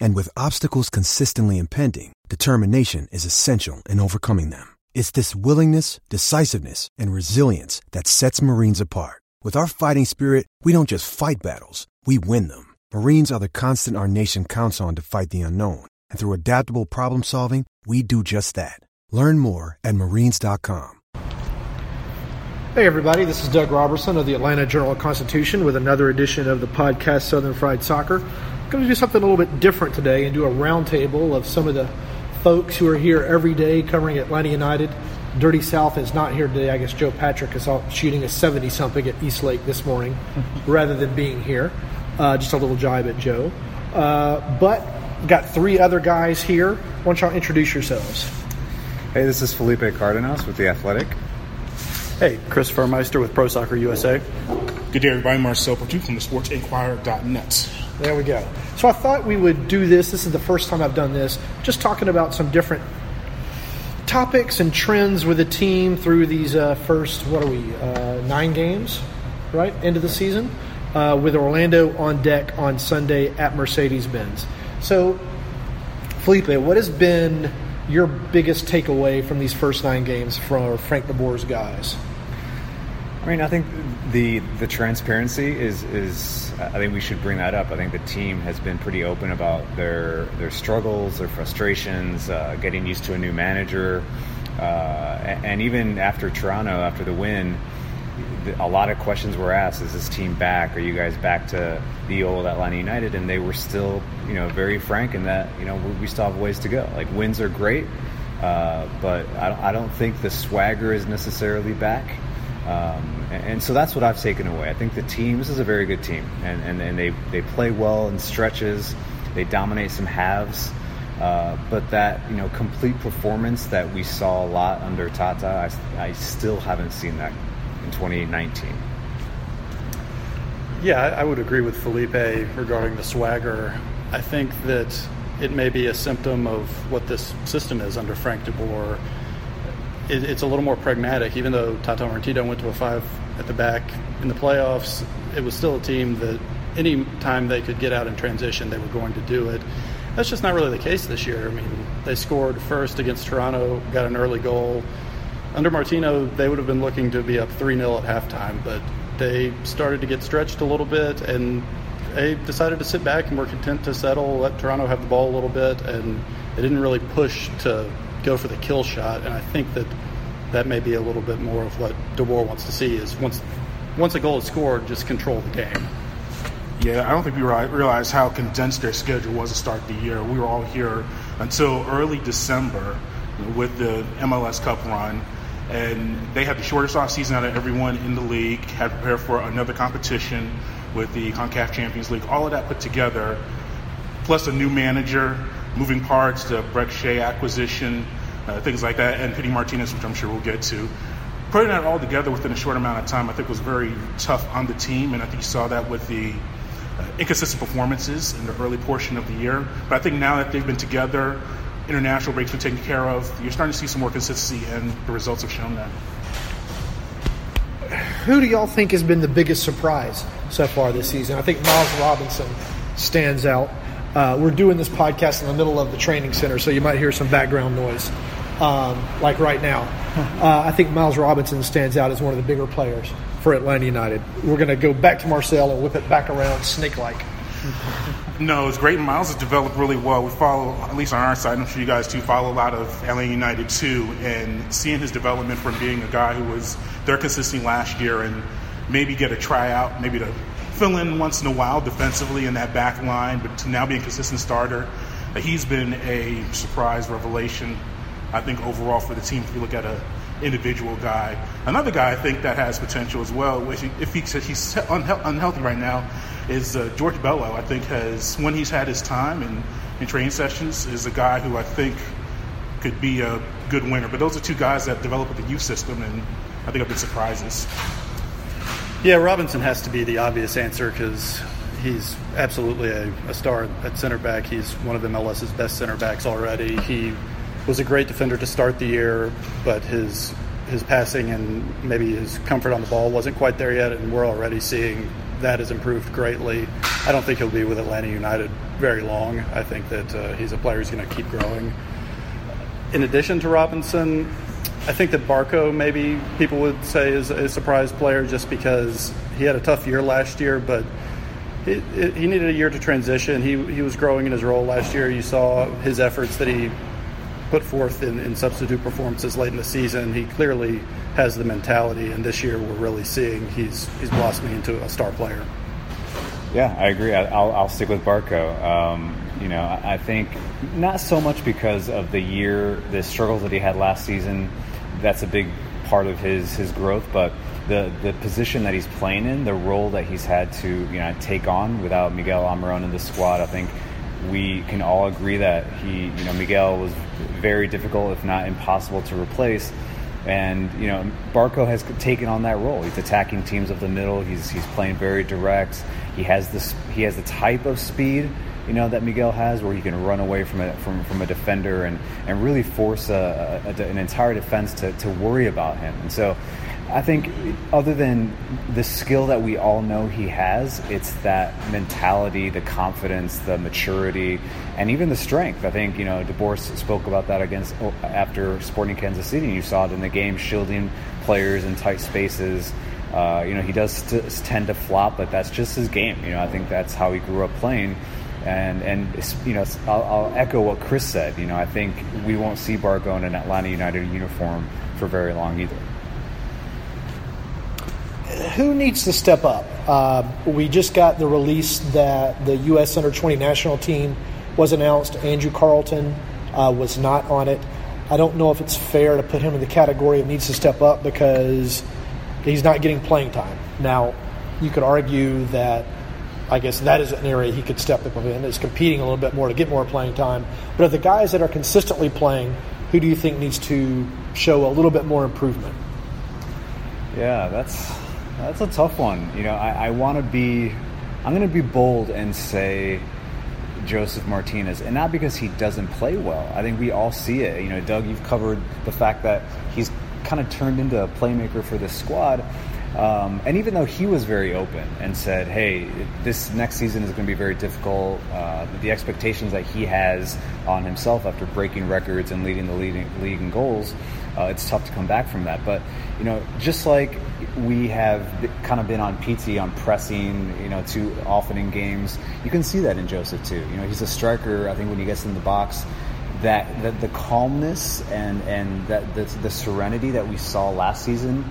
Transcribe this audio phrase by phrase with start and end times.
[0.00, 4.66] And with obstacles consistently impending, determination is essential in overcoming them.
[4.94, 9.20] It's this willingness, decisiveness, and resilience that sets Marines apart.
[9.42, 12.74] With our fighting spirit, we don't just fight battles, we win them.
[12.94, 15.84] Marines are the constant our nation counts on to fight the unknown.
[16.10, 18.80] And through adaptable problem solving, we do just that.
[19.10, 21.00] Learn more at marines.com.
[22.74, 26.60] Hey, everybody, this is Doug Robertson of the Atlanta Journal Constitution with another edition of
[26.60, 28.20] the podcast Southern Fried Soccer.
[28.74, 31.46] I'm going to do something a little bit different today and do a roundtable of
[31.46, 31.88] some of the
[32.42, 34.90] folks who are here every day covering Atlanta United.
[35.38, 36.70] Dirty South is not here today.
[36.70, 40.18] I guess Joe Patrick is out shooting a 70 something at East Lake this morning
[40.66, 41.70] rather than being here.
[42.18, 43.52] Uh, just a little jibe at Joe.
[43.94, 44.84] Uh, but
[45.28, 46.74] got three other guys here.
[46.74, 48.24] Why don't y'all introduce yourselves?
[49.12, 51.06] Hey, this is Felipe Cardenas with The Athletic.
[52.18, 54.20] Hey, Chris Fuhrmeister with Pro Soccer USA.
[54.90, 55.38] Good day, everybody.
[55.38, 57.70] Marcel Perdue from the SportsInquirer.net.
[58.00, 58.44] There we go.
[58.76, 60.10] So I thought we would do this.
[60.10, 61.38] This is the first time I've done this.
[61.62, 62.82] Just talking about some different
[64.06, 68.52] topics and trends with the team through these uh, first, what are we, uh, nine
[68.52, 69.00] games,
[69.52, 69.72] right?
[69.82, 70.50] End of the season.
[70.94, 74.46] Uh, with Orlando on deck on Sunday at Mercedes Benz.
[74.80, 75.18] So,
[76.20, 77.50] Felipe, what has been
[77.88, 81.96] your biggest takeaway from these first nine games from Frank DeBoer's guys?
[83.24, 83.64] I mean, I think
[84.12, 87.70] the the transparency is is I think we should bring that up.
[87.70, 92.58] I think the team has been pretty open about their their struggles, their frustrations, uh,
[92.60, 94.04] getting used to a new manager,
[94.58, 97.56] uh, and even after Toronto, after the win,
[98.60, 100.76] a lot of questions were asked: Is this team back?
[100.76, 103.14] Are you guys back to the old Atlanta United?
[103.14, 106.38] And they were still, you know, very frank in that you know we still have
[106.38, 106.86] ways to go.
[106.94, 107.86] Like wins are great,
[108.42, 112.04] uh, but I, I don't think the swagger is necessarily back.
[112.66, 114.70] Um, and, so that's what I've taken away.
[114.70, 117.42] I think the team, this is a very good team, and, and, and they, they
[117.42, 118.94] play well in stretches,
[119.34, 120.70] they dominate some halves,
[121.20, 126.02] uh, but that you know complete performance that we saw a lot under Tata, I,
[126.08, 127.32] I still haven't seen that
[127.84, 128.70] in 2019.
[130.82, 132.12] Yeah, I, would agree with Felipe
[132.56, 133.78] regarding the swagger.
[134.12, 135.08] I think that
[135.40, 138.98] it may be a symptom of what this system is under Frank DeBoer
[140.08, 141.36] it, it's a little more pragmatic.
[141.36, 143.04] Even though Tata Martino went to a five
[143.38, 143.82] at the back
[144.22, 145.06] in the playoffs,
[145.36, 146.40] it was still a team that
[146.76, 149.62] any time they could get out in transition, they were going to do it.
[150.16, 151.48] That's just not really the case this year.
[151.48, 154.82] I mean, they scored first against Toronto, got an early goal.
[155.54, 158.82] Under Martino, they would have been looking to be up 3 0 at halftime, but
[159.18, 161.62] they started to get stretched a little bit and
[162.14, 165.30] they decided to sit back and were content to settle, let Toronto have the ball
[165.30, 166.22] a little bit, and
[166.54, 167.90] they didn't really push to
[168.24, 169.22] go for the kill shot.
[169.22, 169.86] And I think that
[170.52, 173.40] that may be a little bit more of what DeBoer wants to see is once
[173.96, 175.88] once a goal is scored, just control the game.
[176.80, 180.22] Yeah, I don't think we realized how condensed their schedule was to start the year.
[180.22, 181.04] We were all here
[181.38, 182.98] until early December
[183.56, 185.24] with the MLS Cup run,
[185.70, 188.60] and they had the shortest off season out of everyone in the league.
[188.64, 190.50] Had prepared for another competition
[190.94, 192.24] with the Concacaf Champions League.
[192.26, 193.38] All of that put together,
[194.24, 195.38] plus a new manager,
[195.76, 198.06] moving parts, the Brek Shea acquisition,
[198.46, 200.88] uh, things like that, and Pity Martinez, which I'm sure we'll get to.
[201.50, 204.46] Putting that all together within a short amount of time, I think was very tough
[204.54, 206.32] on the team, and I think you saw that with the
[206.98, 209.66] uh, inconsistent performances in the early portion of the year.
[209.88, 211.40] But I think now that they've been together,
[211.88, 215.12] international breaks been taken care of, you're starting to see some more consistency, and the
[215.12, 215.90] results have shown that.
[218.24, 221.38] Who do y'all think has been the biggest surprise so far this season?
[221.38, 222.48] I think Miles Robinson
[222.96, 223.68] stands out.
[224.14, 226.98] Uh, we're doing this podcast in the middle of the training center, so you might
[226.98, 228.10] hear some background noise,
[228.60, 229.82] um, like right now.
[230.40, 233.84] Uh, I think Miles Robinson stands out as one of the bigger players for Atlanta
[233.84, 234.22] United.
[234.44, 237.20] We're going to go back to Marcel and whip it back around snake like.
[238.40, 238.98] No, it's great.
[238.98, 240.24] Miles has developed really well.
[240.24, 242.74] We follow, at least on our side, I'm sure you guys too, follow a lot
[242.74, 246.76] of Atlanta United too, and seeing his development from being a guy who was
[247.06, 248.42] there consistently last year and
[248.88, 250.34] maybe get a tryout, maybe to
[250.74, 253.96] fill in once in a while defensively in that back line, but to now be
[253.96, 254.88] a consistent starter,
[255.36, 257.78] he's been a surprise revelation.
[258.32, 260.00] I think overall for the team, if you look at a
[260.42, 263.60] individual guy, another guy I think that has potential as well.
[263.64, 266.08] Which if he says he's unhealthy right now,
[266.48, 267.52] is uh, George Bello.
[267.52, 269.62] I think has when he's had his time in,
[270.00, 271.96] in training sessions is a guy who I think
[272.80, 274.08] could be a good winner.
[274.08, 276.22] But those are two guys that develop with the youth system, and
[276.66, 277.66] I think have been surprises.
[279.04, 281.38] Yeah, Robinson has to be the obvious answer because
[281.82, 284.46] he's absolutely a, a, star at center back.
[284.46, 286.80] He's one of MLS's best center backs already.
[286.80, 287.12] He
[287.66, 289.30] was a great defender to start the year,
[289.62, 290.32] but his
[290.70, 294.26] his passing and maybe his comfort on the ball wasn't quite there yet, and we're
[294.26, 295.06] already seeing
[295.42, 296.66] that has improved greatly.
[297.06, 299.40] I don't think he'll be with Atlanta United very long.
[299.40, 301.74] I think that uh, he's a player who's going to keep growing.
[302.94, 304.34] In addition to Robinson,
[304.86, 309.44] I think that Barco maybe people would say is a surprise player just because he
[309.44, 310.84] had a tough year last year, but
[311.66, 311.82] it,
[312.14, 313.40] he needed a year to transition.
[313.40, 315.10] He, he was growing in his role last year.
[315.10, 316.70] You saw his efforts that he
[317.50, 320.12] put forth in, in substitute performances late in the season.
[320.12, 320.80] He clearly
[321.14, 325.12] has the mentality, and this year we're really seeing he's he's blossoming into a star
[325.12, 325.46] player.
[326.52, 327.14] Yeah, I agree.
[327.14, 328.62] I, will I'll stick with Barco.
[328.62, 330.28] Um, you know, I think
[330.74, 334.50] not so much because of the year, the struggles that he had last season.
[335.04, 335.46] That's a big
[335.84, 337.30] part of his his growth, but
[337.68, 341.14] the the position that he's playing in, the role that he's had to you know
[341.20, 343.68] take on without Miguel Almiron in the squad, I think
[344.30, 346.92] we can all agree that he, you know, Miguel was
[347.40, 349.70] very difficult, if not impossible, to replace.
[350.26, 352.82] And you know, Barco has taken on that role.
[352.82, 354.22] He's attacking teams of the middle.
[354.22, 355.84] He's he's playing very direct.
[356.16, 356.74] He has this.
[356.92, 358.30] He has the type of speed,
[358.66, 361.26] you know, that Miguel has, where he can run away from a from, from a
[361.26, 365.94] defender and and really force a, a, an entire defense to to worry about him.
[366.02, 366.36] And so,
[366.88, 367.28] I think
[367.72, 368.36] other than
[368.74, 374.38] the skill that we all know he has, it's that mentality, the confidence, the maturity,
[374.76, 375.64] and even the strength.
[375.64, 379.50] I think you know DeBoer spoke about that against oh, after Sporting Kansas City.
[379.50, 380.90] You saw it in the game, shielding
[381.22, 382.72] players in tight spaces.
[383.12, 384.02] Uh, you know he does
[384.42, 386.22] tend to flop, but that's just his game.
[386.22, 387.96] You know I think that's how he grew up playing.
[388.44, 389.08] And and
[389.46, 391.38] you know I'll, I'll echo what Chris said.
[391.38, 391.96] You know I think
[392.26, 394.68] we won't see Barco in an Atlanta United uniform
[394.98, 395.76] for very long either
[398.56, 399.64] who needs to step up?
[399.86, 402.96] Uh, we just got the release that the U.S.
[402.96, 404.16] Under 20 national team
[404.56, 405.16] was announced.
[405.16, 406.14] Andrew Carleton
[406.52, 407.60] uh, was not on it.
[408.10, 410.54] I don't know if it's fair to put him in the category of needs to
[410.54, 411.82] step up because
[412.44, 413.58] he's not getting playing time.
[413.80, 414.14] Now,
[414.60, 415.84] you could argue that
[416.50, 419.16] I guess that is an area he could step up in, is competing a little
[419.16, 420.44] bit more to get more playing time.
[420.76, 422.54] But of the guys that are consistently playing,
[422.90, 425.74] who do you think needs to show a little bit more improvement?
[427.16, 427.92] Yeah, that's
[428.38, 429.36] that's a tough one.
[429.36, 430.70] You know, I, I want to be,
[431.24, 433.00] I'm going to be bold and say
[433.86, 436.50] Josef Martinez, and not because he doesn't play well.
[436.54, 437.62] I think we all see it.
[437.62, 439.42] You know, Doug, you've covered the fact that
[439.74, 439.90] he's
[440.24, 442.44] kind of turned into a playmaker for this squad.
[442.96, 445.90] Um, and even though he was very open and said, "Hey,
[446.22, 450.38] this next season is going to be very difficult," uh, the expectations that he has
[450.66, 453.92] on himself after breaking records and leading the leading, league in goals,
[454.38, 455.64] uh, it's tough to come back from that.
[455.64, 455.82] But
[456.18, 457.18] you know, just like
[457.58, 458.22] we have
[458.62, 462.62] kind of been on Pity on pressing, you know, too often in games, you can
[462.62, 463.58] see that in Josef too.
[463.58, 464.68] You know, he's a striker.
[464.68, 465.84] I think when he gets in the box,
[466.42, 471.44] that, that the calmness and and that the, the serenity that we saw last season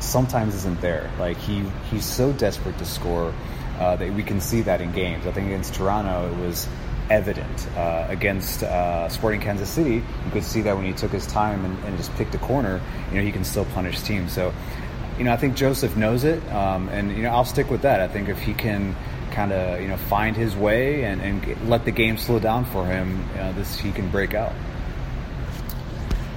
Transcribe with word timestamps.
sometimes 0.00 0.54
isn't 0.54 0.80
there. 0.80 1.10
Like 1.18 1.36
he 1.36 1.64
he's 1.90 2.04
so 2.04 2.32
desperate 2.32 2.76
to 2.78 2.84
score 2.84 3.32
uh, 3.78 3.96
that 3.96 4.12
we 4.12 4.22
can 4.22 4.40
see 4.40 4.62
that 4.62 4.80
in 4.80 4.92
games. 4.92 5.26
I 5.26 5.32
think 5.32 5.46
against 5.46 5.74
Toronto 5.74 6.30
it 6.30 6.46
was 6.46 6.68
evident. 7.08 7.68
Uh, 7.76 8.06
against 8.08 8.62
uh, 8.62 9.08
Sporting 9.08 9.40
Kansas 9.40 9.68
City, 9.68 9.96
you 9.96 10.30
could 10.32 10.44
see 10.44 10.62
that 10.62 10.76
when 10.76 10.86
he 10.86 10.92
took 10.92 11.10
his 11.10 11.26
time 11.26 11.64
and, 11.64 11.84
and, 11.84 11.96
just 11.96 12.14
picked 12.14 12.34
a 12.36 12.38
corner, 12.38 12.80
you 13.10 13.16
know, 13.16 13.24
he 13.24 13.32
can 13.32 13.42
still 13.42 13.64
punish 13.66 14.00
teams. 14.02 14.32
So, 14.32 14.54
you 15.18 15.24
know, 15.24 15.32
I 15.32 15.36
think 15.36 15.56
Josef 15.56 15.96
knows 15.96 16.24
it, 16.24 16.40
um, 16.52 16.88
and 16.90 17.14
you 17.14 17.22
know, 17.24 17.30
I'll 17.30 17.44
stick 17.44 17.68
with 17.68 17.82
that. 17.82 18.00
I 18.00 18.08
think 18.08 18.28
if 18.28 18.38
he 18.38 18.54
can 18.54 18.96
kind 19.32 19.52
of 19.52 19.80
you 19.80 19.88
know 19.88 19.96
find 19.96 20.36
his 20.36 20.56
way 20.56 21.04
and, 21.04 21.20
and 21.20 21.68
let 21.68 21.84
the 21.84 21.90
game 21.90 22.16
slow 22.16 22.38
down 22.38 22.64
for 22.64 22.86
him, 22.86 23.28
you 23.32 23.36
know, 23.36 23.52
this 23.52 23.78
he 23.78 23.92
can 23.92 24.08
break 24.10 24.34
out. 24.34 24.52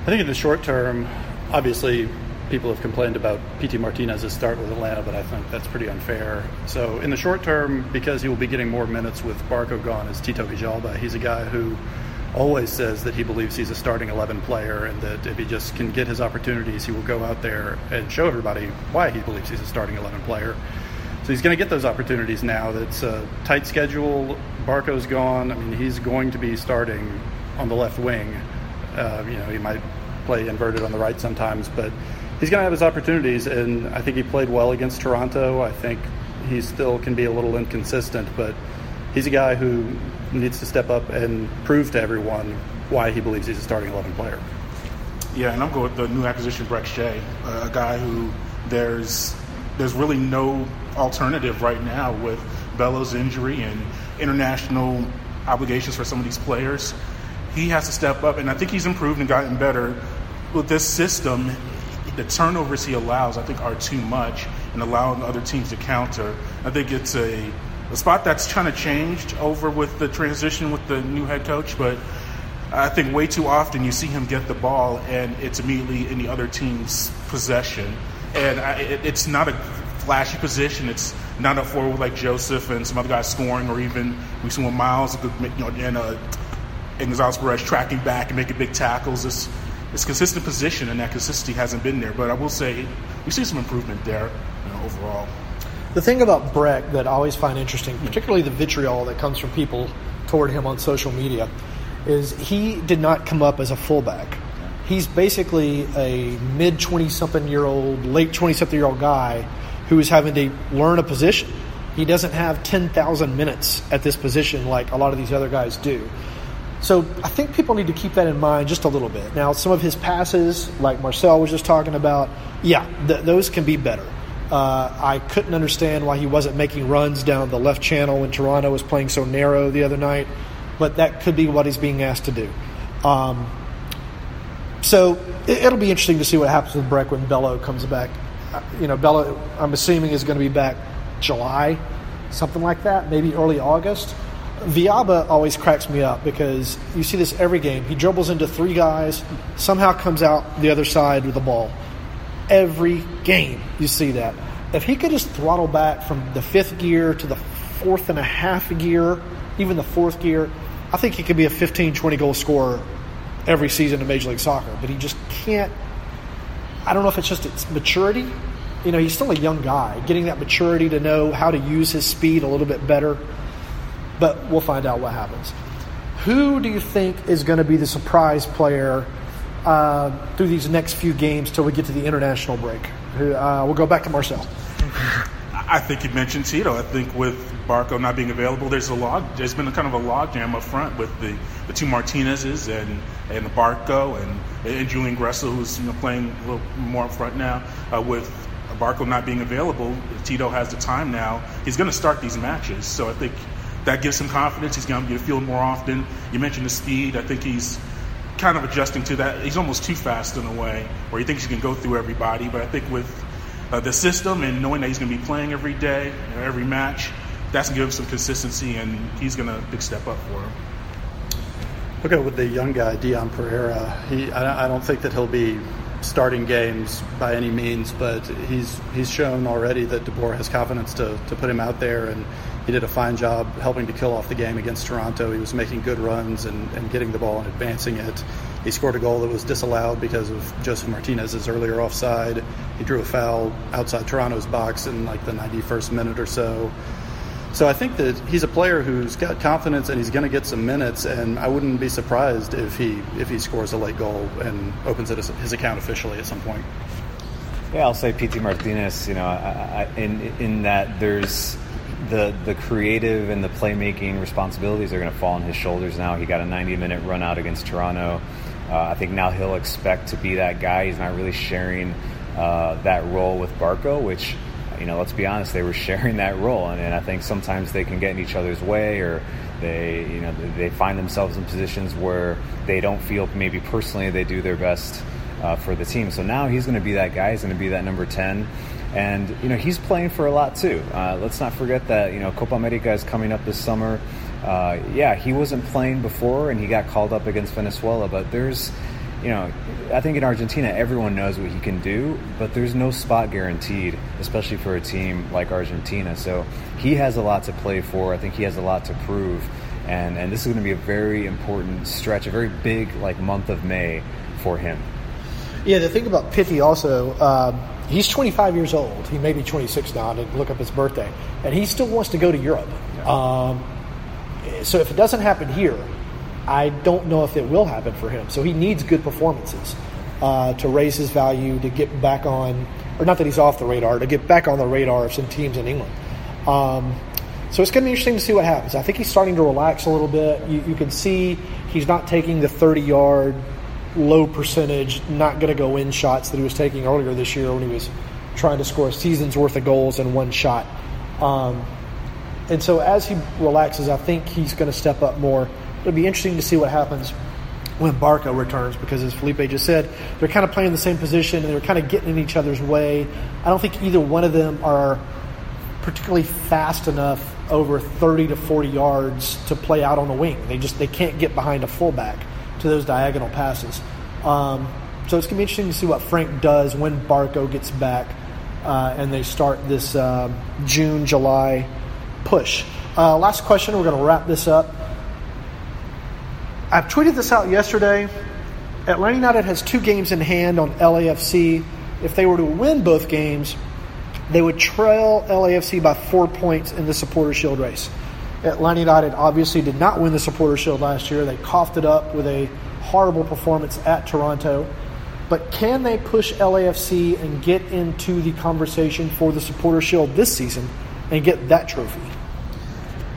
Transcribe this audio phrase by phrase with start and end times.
[0.01, 1.07] I think in the short term,
[1.51, 2.09] obviously
[2.53, 6.47] people have complained about Pity Martinez's start with Atlanta, but I think that's pretty unfair.
[6.67, 10.05] So in the short term, because he will be getting more minutes with Barco gone,
[10.05, 10.95] is Tito Villalba.
[10.97, 11.75] He's a guy who
[12.35, 15.75] always says that he believes he's a starting 11 player and that if he just
[15.75, 19.49] can get his opportunities, he will go out there and show everybody why he believes
[19.49, 20.55] he's a starting 11 player.
[21.23, 22.71] So he's going to get those opportunities now.
[22.71, 24.37] That's a tight schedule.
[24.67, 25.51] Barco's gone.
[25.51, 27.19] I mean, he's going to be starting
[27.57, 28.31] on the left wing.
[28.95, 29.81] Uh, you know, he might
[30.27, 31.91] play inverted on the right sometimes, but
[32.39, 35.61] he's going to have his opportunities, and I think he played well against Toronto.
[35.61, 35.99] I think
[36.49, 38.53] he still can be a little inconsistent, but
[39.13, 39.95] he's a guy who
[40.31, 42.53] needs to step up and prove to everyone
[42.89, 44.41] why he believes he's a starting 11 player.
[45.35, 48.29] Yeah, and I'm going with the new acquisition, Brek Shea, uh, a guy who
[48.69, 49.35] there's
[49.77, 52.39] there's really no alternative right now with
[52.77, 53.81] Bello's injury and
[54.19, 55.03] international
[55.47, 56.93] obligations for some of these players
[57.55, 59.95] he has to step up, and I think he's improved and gotten better
[60.53, 61.51] with this system.
[62.15, 66.35] The turnovers he allows, I think, are too much, and allowing other teams to counter.
[66.63, 67.51] I think it's a,
[67.91, 71.77] a spot that's kind of changed over with the transition with the new head coach,
[71.77, 71.97] but
[72.71, 76.17] I think way too often you see him get the ball and it's immediately in
[76.17, 77.93] the other team's possession,
[78.35, 79.53] and I, it, it's not a
[80.03, 80.89] flashy position.
[80.89, 84.73] It's not a forward like Josef and some other guys scoring, or even we with
[84.73, 86.17] Miles you know, and uh,
[86.99, 89.25] and Gonzalez Pirez tracking back and making big tackles.
[89.25, 89.49] It's,
[89.93, 92.13] it's consistent position, and that consistency hasn't been there.
[92.13, 92.85] But I will say
[93.25, 94.29] we see some improvement there
[94.65, 95.27] you know, overall.
[95.93, 99.51] The thing about Brek that I always find interesting, particularly the vitriol that comes from
[99.51, 99.87] people
[100.27, 101.47] toward him on social media,
[102.07, 104.37] is he did not come up as a fullback.
[104.87, 109.43] He's basically a mid 20 something year old, late 20 something year old guy
[109.87, 111.49] who is having to learn a position.
[111.95, 115.77] He doesn't have 10,000 minutes at this position like a lot of these other guys
[115.77, 116.09] do.
[116.83, 119.33] So I think people need to keep that in mind just a little bit.
[119.33, 122.29] Now, some of his passes, like Marcel was just talking about,
[122.61, 124.05] yeah, th- those can be better.
[124.51, 128.69] Uh, I couldn't understand why he wasn't making runs down the left channel when Toronto
[128.69, 130.27] was playing so narrow the other night,
[130.77, 132.49] but that could be what he's being asked to do.
[133.07, 133.49] Um,
[134.81, 138.09] so it, will be interesting to see what happens with Brek when Bello comes back.
[138.53, 140.75] Uh, you know, Bello, I'm assuming, is going to be back
[141.21, 141.79] July,
[142.29, 144.13] something like that, maybe early August.
[144.65, 147.83] Villalba always cracks me up because you see this every game.
[147.85, 149.23] He dribbles into three guys,
[149.55, 151.71] somehow comes out the other side with the ball.
[152.49, 154.35] Every game, you see that.
[154.73, 158.23] If he could just throttle back from the fifth gear to the fourth and a
[158.23, 159.21] half gear,
[159.57, 160.49] even the fourth gear,
[160.91, 162.81] I think he could be a 15, 20 goal scorer
[163.47, 164.75] every season in Major League Soccer.
[164.81, 165.71] But he just can't.
[166.85, 168.25] I don't know if it's just its maturity.
[168.83, 169.99] You know, he's still a young guy.
[170.05, 173.17] Getting that maturity to know how to use his speed a little bit better
[174.19, 175.53] but we'll find out what happens.
[176.25, 179.05] Who do you think is going to be the surprise player
[179.65, 182.81] uh, through these next few games till we get to the international break?
[183.15, 184.45] Uh, we'll go back to Marcel.
[185.65, 186.75] I think you mentioned Tito.
[186.75, 187.35] I think with
[187.67, 189.23] Barco not being available, there's a log.
[189.35, 193.01] There's been a kind of a logjam up front with the, the two Martinez's and
[193.29, 197.37] and Barco and and Julian Gressel, who's you know playing a little more up front
[197.37, 197.63] now.
[197.93, 198.29] Uh, with
[198.77, 201.39] Barco not being available, Tito has the time now.
[201.63, 203.33] He's going to start these matches, so I think
[203.85, 204.75] that gives him confidence.
[204.75, 206.05] He's going to get a field more often.
[206.31, 207.15] You mentioned the speed.
[207.15, 207.79] I think he's
[208.37, 209.43] kind of adjusting to that.
[209.43, 212.47] He's almost too fast in a way where he thinks he can go through everybody.
[212.47, 213.25] But I think with
[213.71, 216.43] uh, the system and knowing that he's going to be playing every day, you know,
[216.43, 217.09] every match,
[217.51, 220.41] that's going to give him some consistency, and he's going to big step up for
[220.41, 220.51] him.
[222.01, 224.05] Look at with the young guy Dion Pereira.
[224.09, 225.59] He, I, I don't think that he'll be
[226.01, 231.17] starting games by any means, but he's he's shown already that DeBoer has confidence to,
[231.27, 232.25] to put him out there and
[232.65, 235.31] he did a fine job helping to kill off the game against Toronto.
[235.31, 238.23] He was making good runs and, and getting the ball and advancing it.
[238.63, 242.41] He scored a goal that was disallowed because of Josef Martinez's earlier offside.
[242.77, 246.71] He drew a foul outside Toronto's box in like the 91st minute or so.
[247.51, 250.45] So I think that he's a player who's got confidence and he's going to get
[250.45, 251.05] some minutes.
[251.05, 255.11] And I wouldn't be surprised if he if he scores a late goal and opens
[255.11, 256.63] it his account officially at some point.
[257.73, 259.07] Yeah, I'll say Pity Martinez.
[259.07, 261.57] You know, I, I, in in that there's
[262.09, 266.15] the the creative and the playmaking responsibilities are going to fall on his shoulders now.
[266.15, 268.21] He got a 90 minute run out against Toronto.
[268.69, 270.87] Uh, I think now he'll expect to be that guy.
[270.87, 271.93] He's not really sharing
[272.37, 274.35] uh, that role with Barco, which
[274.79, 277.71] you know, let's be honest, they were sharing that role, and, and I think sometimes
[277.71, 279.21] they can get in each other's way, or
[279.61, 284.23] they you know they find themselves in positions where they don't feel maybe personally they
[284.23, 285.01] do their best
[285.41, 286.11] uh, for the team.
[286.11, 287.31] So now he's going to be that guy.
[287.31, 288.47] He's going to be that number ten.
[288.95, 290.83] And you know he's playing for a lot too.
[290.93, 293.99] Uh, let's not forget that you know Copa America is coming up this summer.
[294.43, 298.07] Uh, yeah, he wasn't playing before, and he got called up against Venezuela.
[298.07, 298.71] But there's,
[299.23, 299.51] you know,
[299.91, 303.97] I think in Argentina everyone knows what he can do, but there's no spot guaranteed,
[304.19, 306.15] especially for a team like Argentina.
[306.15, 306.45] So
[306.77, 308.13] he has a lot to play for.
[308.13, 309.43] I think he has a lot to prove,
[309.87, 313.17] and and this is going to be a very important stretch, a very big like
[313.19, 314.03] month of May
[314.43, 314.77] for him.
[315.65, 317.11] Yeah, the thing about Pity also.
[317.13, 317.51] Uh,
[317.87, 319.07] he's 25 years old.
[319.07, 320.13] He may be 26 now.
[320.13, 321.11] To look up his birthday,
[321.43, 322.67] and he still wants to go to Europe.
[323.07, 323.63] Um,
[324.63, 325.77] so if it doesn't happen here,
[326.47, 328.29] I don't know if it will happen for him.
[328.29, 329.75] So he needs good performances
[330.21, 332.67] uh, to raise his value, to get back on,
[332.99, 335.27] or not that he's off the radar, to get back on the radar of some
[335.27, 335.91] teams in England.
[336.47, 336.93] Um,
[337.51, 338.75] so it's going to be interesting to see what happens.
[338.75, 340.45] I think he's starting to relax a little bit.
[340.49, 341.35] You, you can see
[341.69, 343.35] he's not taking the 30 yard
[343.95, 347.53] low percentage, not going to go in shots that he was taking earlier this year
[347.53, 347.89] when he was
[348.35, 350.65] trying to score a season's worth of goals in one shot.
[351.21, 351.63] Um,
[352.49, 355.47] and so as he relaxes, I think he's going to step up more.
[355.81, 357.11] It'll be interesting to see what happens
[357.79, 361.43] when Barco returns because, as Felipe just said, they're kind of playing the same position
[361.43, 363.07] and they're kind of getting in each other's way.
[363.43, 364.99] I don't think either one of them are
[365.81, 370.47] particularly fast enough over 30 to 40 yards to play out on the wing.
[370.47, 372.17] They just they can't get behind a fullback
[372.63, 373.79] to those diagonal passes.
[374.23, 374.67] Um,
[375.07, 378.07] so it's going to be interesting to see what Frank does when Barco gets back
[378.63, 380.31] uh, and they start this uh,
[380.65, 381.67] June July
[382.23, 382.65] push.
[382.97, 383.75] Uh, last question.
[383.75, 384.73] We're going to wrap this up.
[386.71, 388.07] I've tweeted this out yesterday.
[388.87, 391.63] Atlanta United has two games in hand on LAFC.
[392.01, 393.55] If they were to win both games,
[394.31, 397.89] they would trail LAFC by four points in the Supporter Shield race.
[398.43, 401.25] Atlanta United obviously did not win the Supporter Shield last year.
[401.25, 402.45] They coughed it up with a
[402.81, 404.67] horrible performance at Toronto.
[405.29, 410.35] But can they push LAFC and get into the conversation for the Supporter Shield this
[410.35, 410.67] season
[411.11, 412.01] and get that trophy?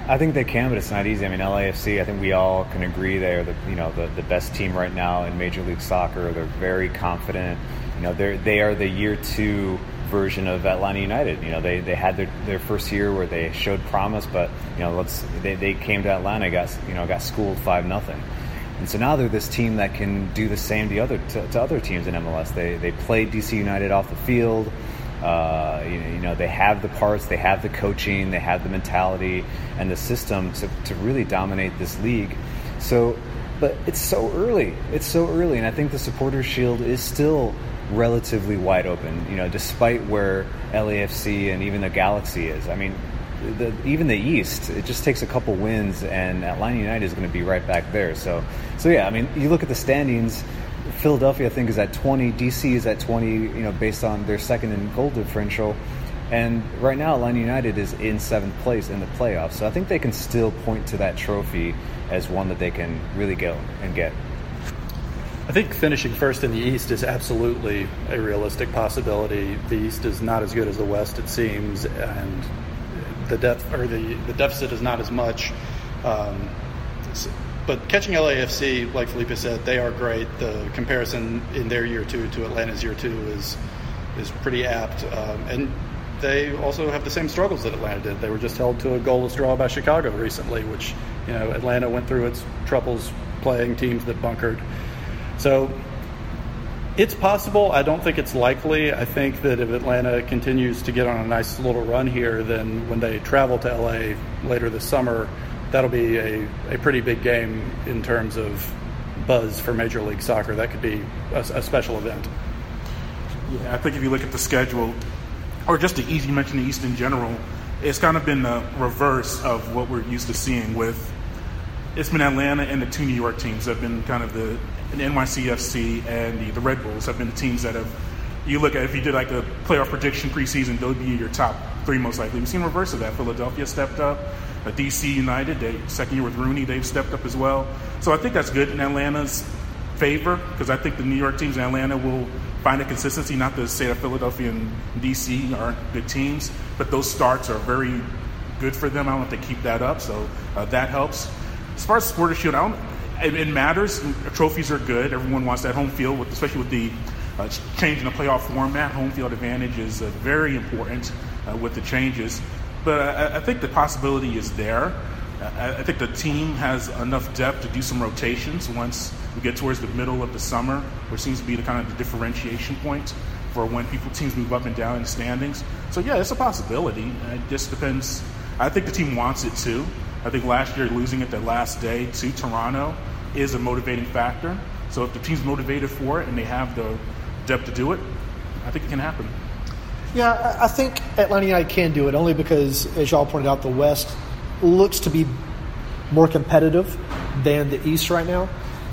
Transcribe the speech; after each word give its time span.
I 0.08 0.18
think 0.18 0.34
they 0.34 0.44
can, 0.44 0.68
but 0.68 0.78
it's 0.78 0.92
not 0.92 1.06
easy. 1.06 1.26
I 1.26 1.28
mean, 1.28 1.40
LAFC. 1.40 2.00
I 2.00 2.04
think 2.04 2.20
we 2.20 2.32
all 2.32 2.64
can 2.66 2.84
agree 2.84 3.18
they 3.18 3.34
are 3.34 3.42
the 3.42 3.56
you 3.68 3.74
know 3.74 3.90
the, 3.92 4.06
the 4.14 4.22
best 4.22 4.54
team 4.54 4.72
right 4.72 4.94
now 4.94 5.24
in 5.24 5.36
Major 5.36 5.62
League 5.62 5.80
Soccer. 5.80 6.30
They're 6.30 6.44
very 6.44 6.88
confident. 6.88 7.58
You 7.96 8.02
know, 8.02 8.12
they 8.12 8.36
they 8.36 8.60
are 8.60 8.76
the 8.76 8.86
year 8.86 9.16
two 9.16 9.80
version 10.06 10.46
of 10.46 10.66
Atlanta 10.66 11.00
United. 11.00 11.42
You 11.42 11.50
know, 11.50 11.60
they, 11.60 11.80
they 11.80 11.94
had 11.94 12.16
their, 12.16 12.30
their 12.46 12.58
first 12.58 12.90
year 12.90 13.14
where 13.14 13.26
they 13.26 13.52
showed 13.52 13.80
promise, 13.86 14.26
but 14.26 14.50
you 14.76 14.84
know, 14.84 14.96
let's 14.96 15.24
they, 15.42 15.54
they 15.54 15.74
came 15.74 16.02
to 16.04 16.08
Atlanta, 16.08 16.50
got 16.50 16.76
you 16.88 16.94
know, 16.94 17.06
got 17.06 17.22
schooled 17.22 17.58
five 17.58 17.86
nothing. 17.86 18.20
And 18.78 18.88
so 18.88 18.98
now 18.98 19.16
they're 19.16 19.28
this 19.28 19.48
team 19.48 19.76
that 19.76 19.94
can 19.94 20.32
do 20.34 20.48
the 20.48 20.56
same 20.56 20.88
to 20.90 20.98
other 20.98 21.18
to, 21.18 21.48
to 21.48 21.60
other 21.60 21.80
teams 21.80 22.06
in 22.06 22.14
MLS. 22.14 22.54
They 22.54 22.76
they 22.76 22.92
play 22.92 23.26
DC 23.26 23.52
United 23.52 23.90
off 23.90 24.08
the 24.10 24.16
field. 24.16 24.70
Uh, 25.22 25.82
you, 25.84 25.94
you 25.94 26.18
know, 26.18 26.34
they 26.34 26.46
have 26.46 26.82
the 26.82 26.88
parts, 26.88 27.26
they 27.26 27.38
have 27.38 27.62
the 27.62 27.70
coaching, 27.70 28.30
they 28.30 28.38
have 28.38 28.62
the 28.62 28.68
mentality 28.68 29.44
and 29.78 29.90
the 29.90 29.96
system 29.96 30.52
to, 30.52 30.68
to 30.84 30.94
really 30.96 31.24
dominate 31.24 31.76
this 31.78 31.98
league. 32.00 32.36
So, 32.80 33.18
but 33.58 33.74
it's 33.86 34.00
so 34.00 34.30
early. 34.32 34.74
It's 34.92 35.06
so 35.06 35.26
early, 35.28 35.56
and 35.56 35.66
I 35.66 35.70
think 35.70 35.90
the 35.90 35.98
Supporters 35.98 36.44
Shield 36.44 36.82
is 36.82 37.00
still 37.00 37.54
relatively 37.92 38.56
wide 38.56 38.86
open. 38.86 39.26
You 39.30 39.36
know, 39.36 39.48
despite 39.48 40.04
where 40.06 40.46
LAFC 40.72 41.52
and 41.52 41.62
even 41.62 41.80
the 41.80 41.90
Galaxy 41.90 42.48
is. 42.48 42.68
I 42.68 42.76
mean, 42.76 42.94
the, 43.58 43.72
even 43.86 44.06
the 44.06 44.16
East, 44.16 44.70
it 44.70 44.84
just 44.84 45.04
takes 45.04 45.22
a 45.22 45.26
couple 45.26 45.54
wins, 45.54 46.02
and 46.02 46.44
Atlanta 46.44 46.78
United 46.78 47.04
is 47.04 47.12
going 47.12 47.26
to 47.26 47.32
be 47.32 47.42
right 47.42 47.66
back 47.66 47.92
there. 47.92 48.14
So, 48.14 48.42
so 48.78 48.88
yeah, 48.88 49.06
I 49.06 49.10
mean, 49.10 49.28
you 49.36 49.48
look 49.48 49.62
at 49.62 49.68
the 49.68 49.74
standings. 49.74 50.42
Philadelphia, 50.98 51.46
I 51.46 51.50
think, 51.50 51.68
is 51.68 51.78
at 51.78 51.92
20. 51.92 52.32
DC 52.32 52.72
is 52.72 52.86
at 52.86 53.00
20. 53.00 53.26
You 53.26 53.48
know, 53.48 53.72
based 53.72 54.04
on 54.04 54.26
their 54.26 54.38
second 54.38 54.72
in 54.72 54.94
goal 54.94 55.10
differential. 55.10 55.76
And 56.30 56.64
right 56.82 56.98
now, 56.98 57.14
Atlanta 57.14 57.38
United 57.38 57.78
is 57.78 57.92
in 57.94 58.18
seventh 58.18 58.56
place 58.62 58.88
in 58.88 58.98
the 58.98 59.06
playoffs. 59.06 59.52
So 59.52 59.66
I 59.66 59.70
think 59.70 59.86
they 59.86 60.00
can 60.00 60.12
still 60.12 60.50
point 60.64 60.88
to 60.88 60.96
that 60.96 61.16
trophy 61.16 61.74
as 62.10 62.28
one 62.28 62.48
that 62.48 62.58
they 62.58 62.70
can 62.70 63.00
really 63.16 63.36
go 63.36 63.56
and 63.82 63.94
get. 63.94 64.12
I 65.48 65.52
think 65.52 65.72
finishing 65.72 66.12
first 66.12 66.42
in 66.42 66.50
the 66.50 66.58
East 66.58 66.90
is 66.90 67.04
absolutely 67.04 67.86
a 68.08 68.20
realistic 68.20 68.72
possibility. 68.72 69.54
The 69.68 69.76
East 69.76 70.04
is 70.04 70.20
not 70.20 70.42
as 70.42 70.52
good 70.52 70.66
as 70.66 70.76
the 70.76 70.84
West, 70.84 71.20
it 71.20 71.28
seems, 71.28 71.84
and 71.84 72.44
the 73.28 73.38
depth 73.38 73.72
or 73.72 73.86
the, 73.86 74.14
the 74.26 74.32
deficit 74.32 74.72
is 74.72 74.82
not 74.82 75.00
as 75.00 75.12
much. 75.12 75.52
Um, 76.04 76.48
but 77.66 77.88
catching 77.88 78.14
LAFC, 78.14 78.92
like 78.92 79.08
Felipe 79.08 79.36
said, 79.36 79.64
they 79.64 79.78
are 79.78 79.92
great. 79.92 80.26
The 80.40 80.68
comparison 80.74 81.40
in 81.54 81.68
their 81.68 81.84
year 81.84 82.04
two 82.04 82.28
to 82.30 82.44
Atlanta's 82.44 82.82
year 82.82 82.94
two 82.94 83.16
is 83.28 83.56
is 84.18 84.30
pretty 84.42 84.64
apt, 84.64 85.04
um, 85.04 85.42
and 85.48 85.72
they 86.20 86.56
also 86.56 86.90
have 86.90 87.04
the 87.04 87.10
same 87.10 87.28
struggles 87.28 87.64
that 87.64 87.74
Atlanta 87.74 88.00
did. 88.00 88.20
They 88.20 88.30
were 88.30 88.38
just 88.38 88.56
held 88.56 88.80
to 88.80 88.94
a 88.94 88.98
goalless 88.98 89.36
draw 89.36 89.56
by 89.56 89.66
Chicago 89.66 90.10
recently, 90.10 90.64
which 90.64 90.94
you 91.26 91.34
know 91.34 91.50
Atlanta 91.50 91.90
went 91.90 92.08
through 92.08 92.26
its 92.26 92.44
troubles 92.66 93.12
playing 93.42 93.76
teams 93.76 94.04
that 94.06 94.20
bunkered. 94.22 94.60
So 95.38 95.70
it's 96.96 97.14
possible. 97.14 97.72
I 97.72 97.82
don't 97.82 98.02
think 98.02 98.18
it's 98.18 98.34
likely. 98.34 98.92
I 98.92 99.04
think 99.04 99.42
that 99.42 99.60
if 99.60 99.70
Atlanta 99.70 100.22
continues 100.22 100.82
to 100.82 100.92
get 100.92 101.06
on 101.06 101.24
a 101.24 101.28
nice 101.28 101.58
little 101.60 101.82
run 101.82 102.06
here, 102.06 102.42
then 102.42 102.88
when 102.88 103.00
they 103.00 103.18
travel 103.18 103.58
to 103.58 103.74
LA 103.74 104.14
later 104.48 104.70
this 104.70 104.84
summer, 104.84 105.28
that'll 105.72 105.90
be 105.90 106.16
a, 106.16 106.48
a 106.70 106.78
pretty 106.78 107.00
big 107.00 107.22
game 107.22 107.70
in 107.86 108.02
terms 108.02 108.36
of 108.36 108.72
buzz 109.26 109.60
for 109.60 109.74
Major 109.74 110.00
League 110.00 110.22
Soccer. 110.22 110.54
That 110.54 110.70
could 110.70 110.82
be 110.82 111.02
a, 111.32 111.40
a 111.40 111.62
special 111.62 111.98
event. 111.98 112.26
Yeah, 113.50 113.74
I 113.74 113.78
think 113.78 113.94
if 113.96 114.02
you 114.02 114.10
look 114.10 114.22
at 114.22 114.32
the 114.32 114.38
schedule, 114.38 114.94
or 115.68 115.78
just 115.78 115.96
the 115.96 116.12
East, 116.12 116.26
you 116.26 116.32
mentioned 116.32 116.60
the 116.60 116.64
East 116.64 116.82
in 116.82 116.96
general, 116.96 117.34
it's 117.82 117.98
kind 117.98 118.16
of 118.16 118.24
been 118.24 118.42
the 118.42 118.62
reverse 118.78 119.42
of 119.44 119.74
what 119.74 119.90
we're 119.90 120.02
used 120.02 120.28
to 120.28 120.34
seeing 120.34 120.74
with. 120.74 121.12
It's 121.94 122.08
been 122.08 122.20
Atlanta 122.20 122.62
and 122.62 122.80
the 122.80 122.86
two 122.86 123.04
New 123.04 123.14
York 123.14 123.38
teams 123.38 123.66
that 123.66 123.72
have 123.72 123.82
been 123.82 124.02
kind 124.04 124.22
of 124.22 124.32
the 124.32 124.58
and 124.92 125.00
NYCFC 125.00 126.04
and 126.06 126.38
the, 126.40 126.50
the 126.52 126.60
Red 126.60 126.82
Bulls 126.82 127.06
have 127.06 127.18
been 127.18 127.30
the 127.30 127.36
teams 127.36 127.62
that 127.62 127.74
have. 127.74 127.88
You 128.46 128.60
look 128.60 128.76
at 128.76 128.84
if 128.84 128.94
you 128.94 129.00
did 129.00 129.14
like 129.14 129.30
a 129.32 129.42
playoff 129.64 129.86
prediction 129.86 130.30
preseason, 130.30 130.78
they'll 130.78 130.94
be 130.94 131.04
your 131.06 131.28
top 131.30 131.56
three 131.84 131.98
most 131.98 132.18
likely. 132.18 132.38
We've 132.38 132.48
seen 132.48 132.60
the 132.60 132.66
reverse 132.66 132.92
of 132.92 133.00
that. 133.00 133.14
Philadelphia 133.14 133.66
stepped 133.66 133.98
up. 133.98 134.18
DC 134.72 135.12
United, 135.14 135.60
they 135.60 135.80
second 135.86 136.16
year 136.16 136.24
with 136.24 136.34
Rooney, 136.34 136.64
they've 136.64 136.84
stepped 136.84 137.12
up 137.12 137.24
as 137.24 137.36
well. 137.36 137.66
So 138.00 138.12
I 138.12 138.16
think 138.16 138.34
that's 138.34 138.50
good 138.50 138.68
in 138.68 138.80
Atlanta's 138.80 139.44
favor 139.96 140.36
because 140.52 140.70
I 140.70 140.76
think 140.76 140.96
the 140.96 141.04
New 141.04 141.16
York 141.16 141.38
teams 141.38 141.56
in 141.56 141.62
Atlanta 141.62 141.96
will 141.96 142.26
find 142.62 142.82
a 142.82 142.84
consistency. 142.84 143.36
Not 143.36 143.54
to 143.56 143.68
say 143.68 143.86
that 143.86 143.96
Philadelphia 143.96 144.50
and 144.50 144.70
DC 145.00 145.56
aren't 145.56 145.78
good 145.92 146.08
teams, 146.08 146.50
but 146.78 146.90
those 146.90 147.08
starts 147.10 147.48
are 147.48 147.58
very 147.58 148.00
good 148.60 148.74
for 148.74 148.88
them. 148.88 149.08
I 149.08 149.12
don't 149.12 149.20
know 149.20 149.24
if 149.24 149.30
they 149.30 149.46
keep 149.46 149.62
that 149.62 149.82
up, 149.82 150.00
so 150.00 150.28
uh, 150.56 150.64
that 150.66 150.88
helps. 150.88 151.30
As 151.76 151.84
far 151.84 151.98
as 151.98 152.04
Supporter 152.04 152.34
Shield, 152.34 152.54
I 152.54 152.68
don't 152.68 152.95
it, 153.22 153.34
it, 153.34 153.48
matters. 153.48 154.04
Trophies 154.34 154.70
are 154.70 154.78
good. 154.78 155.12
Everyone 155.12 155.44
wants 155.44 155.62
that 155.62 155.74
home 155.74 155.90
field, 155.90 156.18
with, 156.18 156.32
especially 156.32 156.58
with 156.58 156.70
the 156.70 156.90
uh, 157.38 157.48
change 157.78 157.98
in 157.98 158.04
the 158.04 158.10
playoff 158.10 158.40
format. 158.40 158.92
Home 158.92 159.10
field 159.10 159.32
advantage 159.32 159.78
is 159.78 160.02
uh, 160.02 160.06
very 160.20 160.56
important 160.56 161.12
uh, 161.46 161.56
with 161.56 161.74
the 161.74 161.80
changes. 161.82 162.40
But 162.84 163.00
I, 163.00 163.36
I, 163.36 163.40
think 163.40 163.60
the 163.60 163.68
possibility 163.68 164.38
is 164.38 164.52
there. 164.56 164.94
I, 165.40 165.76
I, 165.78 165.82
think 165.82 165.98
the 165.98 166.06
team 166.08 166.54
has 166.54 166.88
enough 167.00 167.34
depth 167.34 167.62
to 167.62 167.68
do 167.68 167.82
some 167.82 168.02
rotations 168.02 168.68
once 168.68 169.12
we 169.34 169.42
get 169.42 169.56
towards 169.56 169.80
the 169.80 169.88
middle 169.88 170.22
of 170.22 170.32
the 170.32 170.38
summer, 170.38 170.80
which 171.10 171.20
seems 171.20 171.40
to 171.40 171.46
be 171.46 171.56
the 171.56 171.62
kind 171.62 171.80
of 171.80 171.90
the 171.90 171.98
differentiation 171.98 172.76
point 172.76 173.14
for 173.52 173.66
when 173.66 173.86
people 173.86 174.10
teams 174.12 174.36
move 174.36 174.52
up 174.52 174.66
and 174.66 174.76
down 174.76 174.96
in 174.96 175.02
the 175.02 175.08
standings. 175.08 175.64
So 175.90 176.00
yeah, 176.00 176.16
it's 176.16 176.30
a 176.30 176.36
possibility. 176.36 177.10
It 177.30 177.40
just 177.48 177.70
depends. 177.70 178.22
I 178.58 178.68
think 178.68 178.86
the 178.86 178.92
team 178.92 179.16
wants 179.16 179.44
it 179.44 179.54
too. 179.56 179.84
I 180.26 180.30
think 180.30 180.44
last 180.44 180.76
year 180.76 180.88
losing 180.88 181.22
at 181.22 181.30
the 181.30 181.38
last 181.38 181.80
day 181.80 182.06
to 182.06 182.32
Toronto 182.32 182.96
is 183.36 183.54
a 183.54 183.60
motivating 183.60 184.06
factor. 184.06 184.58
So 184.90 185.04
if 185.04 185.12
the 185.12 185.20
team's 185.20 185.44
motivated 185.44 185.88
for 185.88 186.20
it 186.20 186.26
and 186.26 186.36
they 186.36 186.42
have 186.42 186.74
the 186.74 186.98
depth 187.46 187.66
to 187.66 187.70
do 187.70 187.92
it, 187.92 188.00
I 188.66 188.72
think 188.72 188.86
it 188.86 188.88
can 188.88 188.98
happen. 188.98 189.28
Yeah, 190.16 190.58
I 190.60 190.66
think 190.66 191.00
Atlanta 191.16 191.46
United 191.46 191.68
can 191.68 191.92
do 191.92 192.08
it 192.08 192.16
only 192.16 192.34
because, 192.34 192.86
as 192.96 193.08
y'all 193.12 193.24
pointed 193.24 193.48
out, 193.48 193.62
the 193.62 193.68
West 193.68 194.08
looks 194.62 194.98
to 195.00 195.10
be 195.10 195.26
more 196.10 196.26
competitive 196.26 196.98
than 197.44 197.70
the 197.70 197.86
East 197.86 198.10
right 198.10 198.26
now. 198.26 198.48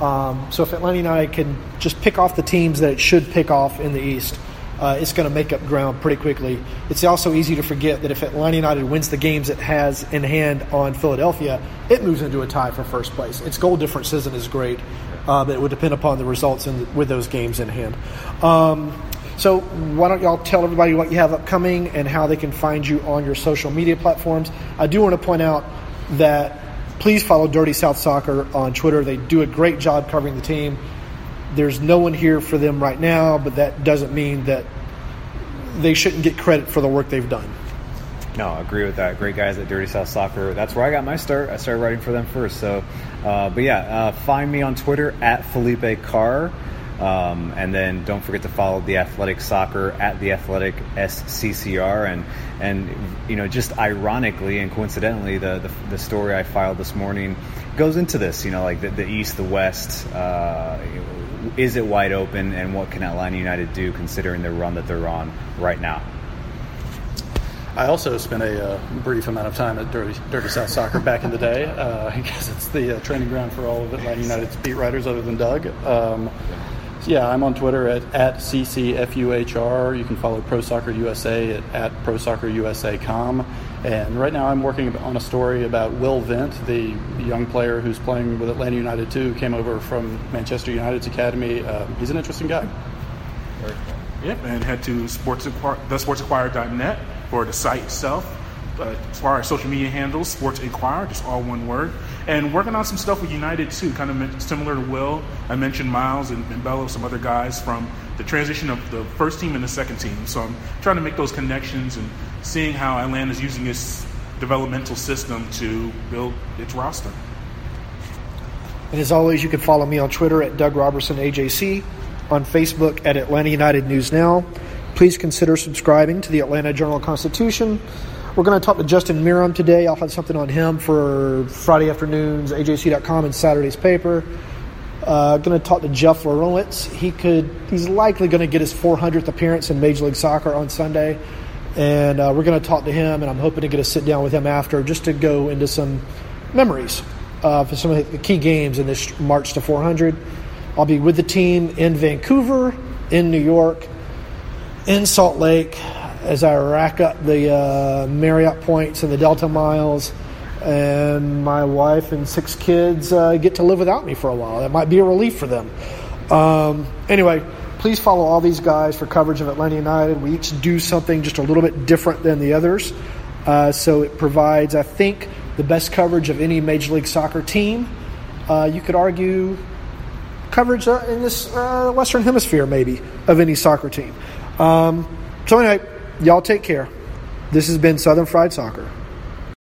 Um, 0.06 0.52
so 0.52 0.62
if 0.62 0.72
Atlanta 0.72 0.98
United 0.98 1.34
can 1.34 1.58
just 1.80 2.00
pick 2.02 2.20
off 2.20 2.36
the 2.36 2.44
teams 2.44 2.82
that 2.82 2.92
it 2.92 3.00
should 3.00 3.32
pick 3.32 3.50
off 3.50 3.80
in 3.80 3.94
the 3.94 4.02
East, 4.02 4.38
uh, 4.84 4.98
it's 5.00 5.14
going 5.14 5.30
to 5.30 5.34
make 5.34 5.54
up 5.54 5.66
ground 5.66 6.02
pretty 6.02 6.22
quickly. 6.22 6.62
It's 6.90 7.06
also 7.06 7.34
easy 7.34 7.56
to 7.56 7.64
forget 7.64 8.02
that 8.02 8.12
if 8.12 8.22
Atlanta 8.22 8.58
United 8.58 8.84
wins 8.84 9.10
the 9.10 9.16
games 9.16 9.50
it 9.50 9.58
has 9.58 10.04
in 10.12 10.24
hand 10.24 10.62
on 10.74 10.94
Philadelphia, 10.94 11.62
it 11.90 12.04
moves 12.04 12.22
into 12.22 12.42
a 12.42 12.48
tie 12.48 12.72
for 12.72 12.84
first 12.84 13.14
place. 13.14 13.40
Its 13.40 13.58
goal 13.58 13.78
difference 13.78 14.12
isn't 14.12 14.36
as 14.36 14.50
great, 14.50 14.82
uh, 15.26 15.46
but 15.46 15.56
it 15.56 15.62
would 15.62 15.70
depend 15.70 15.94
upon 15.94 16.18
the 16.18 16.26
results 16.26 16.68
in, 16.68 16.94
with 16.96 17.08
those 17.08 17.28
games 17.28 17.62
in 17.62 17.70
hand. 17.70 17.96
Um, 18.44 18.92
so 19.38 19.62
why 19.62 20.10
don't 20.10 20.22
y'all 20.22 20.38
tell 20.40 20.66
everybody 20.66 20.94
what 20.94 21.14
you 21.14 21.18
have 21.18 21.32
upcoming 21.32 21.88
and 21.92 22.06
how 22.06 22.28
they 22.28 22.36
can 22.36 22.52
find 22.52 22.86
you 22.86 23.00
on 23.04 23.24
your 23.24 23.36
social 23.36 23.72
media 23.72 23.96
platforms? 23.96 24.52
I 24.78 24.88
do 24.88 25.02
want 25.02 25.14
to 25.14 25.26
point 25.26 25.42
out 25.42 25.64
that 26.18 26.60
please 27.00 27.24
follow 27.24 27.48
Dirty 27.48 27.72
South 27.72 27.98
Soccer 27.98 28.46
on 28.54 28.74
Twitter. 28.74 29.02
They 29.06 29.16
do 29.16 29.44
a 29.44 29.48
great 29.48 29.80
job 29.80 30.10
covering 30.10 30.36
the 30.36 30.42
team 30.42 30.78
there's 31.56 31.80
no 31.80 32.00
one 32.00 32.14
here 32.14 32.42
for 32.42 32.58
them 32.58 32.82
right 32.82 33.00
now, 33.00 33.38
but 33.38 33.56
that 33.56 33.84
doesn't 33.84 34.14
mean 34.14 34.46
that 34.46 34.66
they 35.78 35.94
shouldn't 35.94 36.24
get 36.24 36.38
credit 36.38 36.68
for 36.68 36.82
the 36.82 36.88
work 36.88 37.10
they've 37.10 37.30
done. 37.30 37.50
No, 38.38 38.50
I 38.50 38.62
agree 38.62 38.84
with 38.84 38.96
that. 38.96 39.20
Great 39.20 39.36
guys 39.36 39.60
at 39.60 39.68
Dirty 39.68 39.86
South 39.86 40.08
Soccer. 40.08 40.54
That's 40.56 40.76
where 40.76 40.86
I 40.86 40.92
got 40.92 41.04
my 41.04 41.18
start. 41.18 41.50
I 41.50 41.58
started 41.58 41.82
writing 41.82 42.00
for 42.00 42.12
them 42.12 42.26
first. 42.26 42.60
So, 42.60 42.84
uh, 43.24 43.50
but 43.52 43.64
yeah, 43.64 43.80
uh, 43.80 44.12
find 44.12 44.52
me 44.52 44.64
on 44.64 44.74
Twitter 44.74 45.14
at 45.22 45.46
Felipe 45.46 46.02
Carr. 46.04 46.52
Um, 47.00 47.54
and 47.56 47.74
then 47.74 48.06
don't 48.06 48.22
forget 48.22 48.44
to 48.44 48.50
follow 48.50 48.80
the 48.80 48.98
Athletic 48.98 49.42
Soccer 49.42 49.92
at 49.92 50.20
the 50.20 50.32
Athletic 50.32 50.76
SCCR. 50.96 52.08
And 52.12 52.26
and 52.60 52.96
you 53.30 53.36
know, 53.36 53.48
just 53.48 53.78
ironically 53.78 54.60
and 54.60 54.72
coincidentally, 54.72 55.38
the 55.38 55.60
the, 55.60 55.90
the 55.90 55.98
story 55.98 56.34
I 56.34 56.44
filed 56.44 56.78
this 56.78 56.96
morning 56.96 57.36
goes 57.78 57.98
into 57.98 58.18
this. 58.18 58.46
You 58.46 58.52
know, 58.52 58.64
like 58.64 58.82
the, 58.82 58.90
the 58.90 59.08
East, 59.08 59.38
the 59.38 59.44
West. 59.44 60.08
Uh, 60.12 60.80
is 61.58 61.76
it 61.76 61.86
wide 61.86 62.12
open, 62.12 62.54
and 62.54 62.74
what 62.74 62.92
can 62.92 63.04
Atlanta 63.04 63.38
United 63.38 63.74
do 63.74 63.92
considering 63.92 64.42
the 64.42 64.52
run 64.52 64.76
that 64.76 64.88
they're 64.88 65.08
on 65.08 65.32
right 65.60 65.80
now? 65.80 66.02
I 67.76 67.88
also 67.88 68.20
spent 68.20 68.44
a 68.44 68.74
uh, 68.74 68.80
brief 69.04 69.28
amount 69.28 69.48
of 69.48 69.56
time 69.56 69.80
at 69.80 69.92
Dirty, 69.92 70.20
Dirty 70.30 70.48
South 70.48 70.70
Soccer 70.70 71.00
back 71.00 71.24
in 71.24 71.32
the 71.32 71.40
day 71.40 71.66
uh, 71.66 72.16
because 72.16 72.50
it's 72.50 72.68
the 72.68 72.98
uh, 72.98 73.00
training 73.00 73.30
ground 73.30 73.52
for 73.52 73.66
all 73.66 73.84
of 73.84 73.94
Atlanta 73.94 74.22
United's 74.22 74.56
beat 74.58 74.76
writers 74.76 75.08
other 75.08 75.24
than 75.24 75.38
Doug. 75.38 75.66
Um, 75.86 76.30
yeah, 77.08 77.28
I'm 77.28 77.42
on 77.42 77.56
Twitter 77.56 77.88
at, 77.88 78.04
at 78.14 78.36
CCFUHR. 78.36 79.98
You 79.98 80.06
can 80.06 80.16
follow 80.18 80.42
Pro 80.42 80.62
Soccer 80.62 80.92
USA 80.92 81.56
at, 81.56 81.64
at 81.74 82.04
Pro 82.04 82.18
Soccer 82.18 82.48
USA.com. 82.48 83.46
And 83.84 84.18
right 84.18 84.32
now 84.32 84.48
I'm 84.48 84.64
working 84.64 84.96
on 84.98 85.18
a 85.18 85.20
story 85.20 85.66
about 85.66 85.92
Will 85.94 86.22
Vent, 86.22 86.54
the 86.66 86.96
young 87.20 87.46
player 87.46 87.82
who's 87.82 88.00
playing 88.00 88.40
with 88.40 88.50
Atlanta 88.50 88.78
United 88.78 89.12
too, 89.12 89.34
came 89.36 89.54
over 89.54 89.80
from 89.82 90.18
Manchester 90.32 90.72
United's 90.72 91.06
academy. 91.06 91.60
Uh, 91.60 91.86
he's 92.00 92.10
an 92.10 92.16
interesting 92.16 92.48
guy. 92.48 92.68
Yep, 94.24 94.38
and 94.46 94.64
head 94.64 94.82
to 94.84 95.08
sports 95.10 95.46
thesportsacquire.net 95.46 97.00
for 97.30 97.44
the 97.44 97.52
site 97.52 97.84
itself. 97.84 98.26
Uh, 98.80 98.96
as 99.12 99.20
far 99.20 99.40
as 99.40 99.48
social 99.48 99.70
media 99.70 99.90
handles, 99.90 100.30
Sports 100.30 100.60
Inquirer, 100.62 101.06
just 101.08 101.26
all 101.26 101.42
one 101.44 101.68
word. 101.68 101.92
And 102.26 102.54
working 102.54 102.74
on 102.74 102.86
some 102.86 102.98
stuff 102.98 103.22
with 103.22 103.32
United 103.32 103.72
too, 103.72 103.92
kind 103.94 104.10
of 104.10 104.42
similar 104.42 104.76
to 104.76 104.82
Will. 104.82 105.22
I 105.50 105.56
mentioned 105.56 105.90
Miles 105.90 106.32
and, 106.32 106.46
and 106.52 106.64
Bello, 106.64 106.88
some 106.88 107.04
other 107.04 107.18
guys 107.18 107.62
from 107.62 107.90
the 108.18 108.24
transition 108.24 108.70
of 108.70 108.92
the 108.92 109.04
first 109.18 109.40
team 109.40 109.56
and 109.56 109.64
the 109.64 109.68
second 109.68 109.98
team. 109.98 110.26
So 110.26 110.42
I'm 110.42 110.56
trying 110.82 110.96
to 110.96 111.02
make 111.02 111.18
those 111.18 111.32
connections 111.32 111.98
and 111.98 112.10
seeing 112.42 112.74
how 112.74 112.98
Atlanta's 112.98 113.42
using 113.42 113.68
its 113.68 114.06
developmental 114.40 114.96
system 114.96 115.50
to 115.52 115.92
build 116.10 116.34
its 116.60 116.74
roster. 116.74 117.12
And 118.92 119.02
as 119.02 119.12
always, 119.12 119.44
you 119.44 119.50
can 119.50 119.60
follow 119.60 119.86
me 119.86 120.00
on 120.00 120.10
Twitter 120.10 120.44
at 120.44 120.56
Doug 120.56 120.76
Robertson 120.76 121.18
AJC, 121.18 121.84
on 122.30 122.46
Facebook 122.46 123.06
at 123.06 123.18
Atlanta 123.18 123.50
United 123.50 123.88
News 123.88 124.12
Now. 124.12 124.46
Please 124.96 125.18
consider 125.18 125.58
subscribing 125.58 126.22
to 126.22 126.32
the 126.32 126.40
Atlanta 126.40 126.72
Journal 126.72 127.00
Constitution. 127.00 127.82
We're 128.36 128.44
going 128.44 128.60
to 128.60 128.66
talk 128.66 128.78
to 128.78 128.84
Justin 128.84 129.24
Meram 129.24 129.54
today. 129.54 129.86
I'll 129.86 129.96
have 129.96 130.12
something 130.12 130.36
on 130.36 130.50
him 130.50 130.80
for 130.80 131.46
Friday 131.50 131.92
afternoons, 131.92 132.52
AJC.com, 132.52 133.26
and 133.26 133.36
Saturday's 133.36 133.76
paper. 133.76 134.24
Uh, 135.04 135.38
going 135.38 135.60
to 135.60 135.64
talk 135.64 135.84
to 135.84 135.90
Jeff 135.90 136.24
Larentowicz. 136.24 136.92
He 136.92 137.12
could, 137.12 137.48
he's 137.70 137.88
likely 137.88 138.28
going 138.28 138.42
to 138.42 138.48
get 138.48 138.60
his 138.60 138.74
400th 138.74 139.28
appearance 139.28 139.70
in 139.70 139.80
Major 139.80 140.06
League 140.06 140.16
Soccer 140.16 140.52
on 140.52 140.68
Sunday, 140.68 141.20
and 141.76 142.20
uh, 142.20 142.34
we're 142.36 142.44
going 142.44 142.60
to 142.60 142.68
talk 142.68 142.86
to 142.86 142.92
him. 142.92 143.22
And 143.22 143.30
I'm 143.30 143.38
hoping 143.38 143.62
to 143.62 143.68
get 143.68 143.80
a 143.80 143.84
sit 143.84 144.04
down 144.04 144.24
with 144.24 144.34
him 144.34 144.48
after, 144.48 144.82
just 144.82 145.06
to 145.06 145.14
go 145.14 145.50
into 145.50 145.68
some 145.68 146.02
memories 146.56 147.04
uh, 147.44 147.66
for 147.66 147.76
some 147.76 147.92
of 147.92 148.12
the 148.12 148.18
key 148.18 148.40
games 148.40 148.80
in 148.80 148.88
this 148.88 149.20
March 149.20 149.54
to 149.54 149.62
400. 149.62 150.16
I'll 150.76 150.88
be 150.88 151.00
with 151.00 151.18
the 151.18 151.24
team 151.24 151.70
in 151.78 151.94
Vancouver, 151.94 152.76
in 153.12 153.30
New 153.30 153.40
York, 153.40 153.88
in 154.88 155.06
Salt 155.06 155.38
Lake, 155.38 155.78
as 156.24 156.44
I 156.44 156.56
rack 156.56 157.00
up 157.00 157.24
the 157.24 157.54
uh, 157.54 158.08
Marriott 158.08 158.62
points 158.62 159.04
and 159.04 159.12
the 159.12 159.18
Delta 159.18 159.48
miles, 159.48 160.12
and 160.62 161.44
my 161.44 161.66
wife 161.66 162.12
and 162.12 162.28
six 162.28 162.56
kids 162.56 163.12
uh, 163.12 163.36
get 163.38 163.56
to 163.56 163.64
live 163.64 163.80
without 163.80 164.06
me 164.06 164.14
for 164.14 164.30
a 164.30 164.36
while. 164.36 164.62
That 164.62 164.72
might 164.72 164.90
be 164.90 165.00
a 165.00 165.04
relief 165.04 165.38
for 165.38 165.48
them. 165.48 165.70
Um, 166.32 166.88
anyway, 167.10 167.44
please 167.80 168.00
follow 168.00 168.24
all 168.24 168.40
these 168.40 168.62
guys 168.62 168.98
for 168.98 169.06
coverage 169.06 169.42
of 169.42 169.50
Atlanta 169.50 169.76
United. 169.76 170.22
We 170.22 170.36
each 170.36 170.60
do 170.62 170.80
something 170.80 171.22
just 171.22 171.38
a 171.38 171.44
little 171.44 171.62
bit 171.62 171.86
different 171.86 172.24
than 172.24 172.40
the 172.40 172.54
others. 172.54 172.94
Uh, 173.46 173.74
so 173.74 174.04
it 174.04 174.18
provides, 174.18 174.74
I 174.74 174.84
think, 174.84 175.28
the 175.58 175.64
best 175.64 175.92
coverage 175.92 176.30
of 176.30 176.40
any 176.40 176.62
Major 176.62 176.94
League 176.94 177.08
Soccer 177.08 177.42
team. 177.42 177.90
Uh, 178.48 178.70
you 178.74 178.80
could 178.80 178.96
argue 178.96 179.58
coverage 180.50 180.88
uh, 180.88 181.04
in 181.10 181.22
this 181.22 181.54
uh, 181.54 181.92
Western 181.92 182.22
Hemisphere, 182.22 182.66
maybe, 182.66 183.02
of 183.28 183.42
any 183.42 183.56
soccer 183.56 183.90
team. 183.90 184.14
Um, 184.60 185.06
so, 185.46 185.60
anyway, 185.60 185.86
Y'all 186.22 186.42
take 186.42 186.64
care. 186.64 186.88
This 187.52 187.68
has 187.68 187.78
been 187.78 187.98
Southern 187.98 188.26
Fried 188.26 188.54
Soccer. 188.54 188.90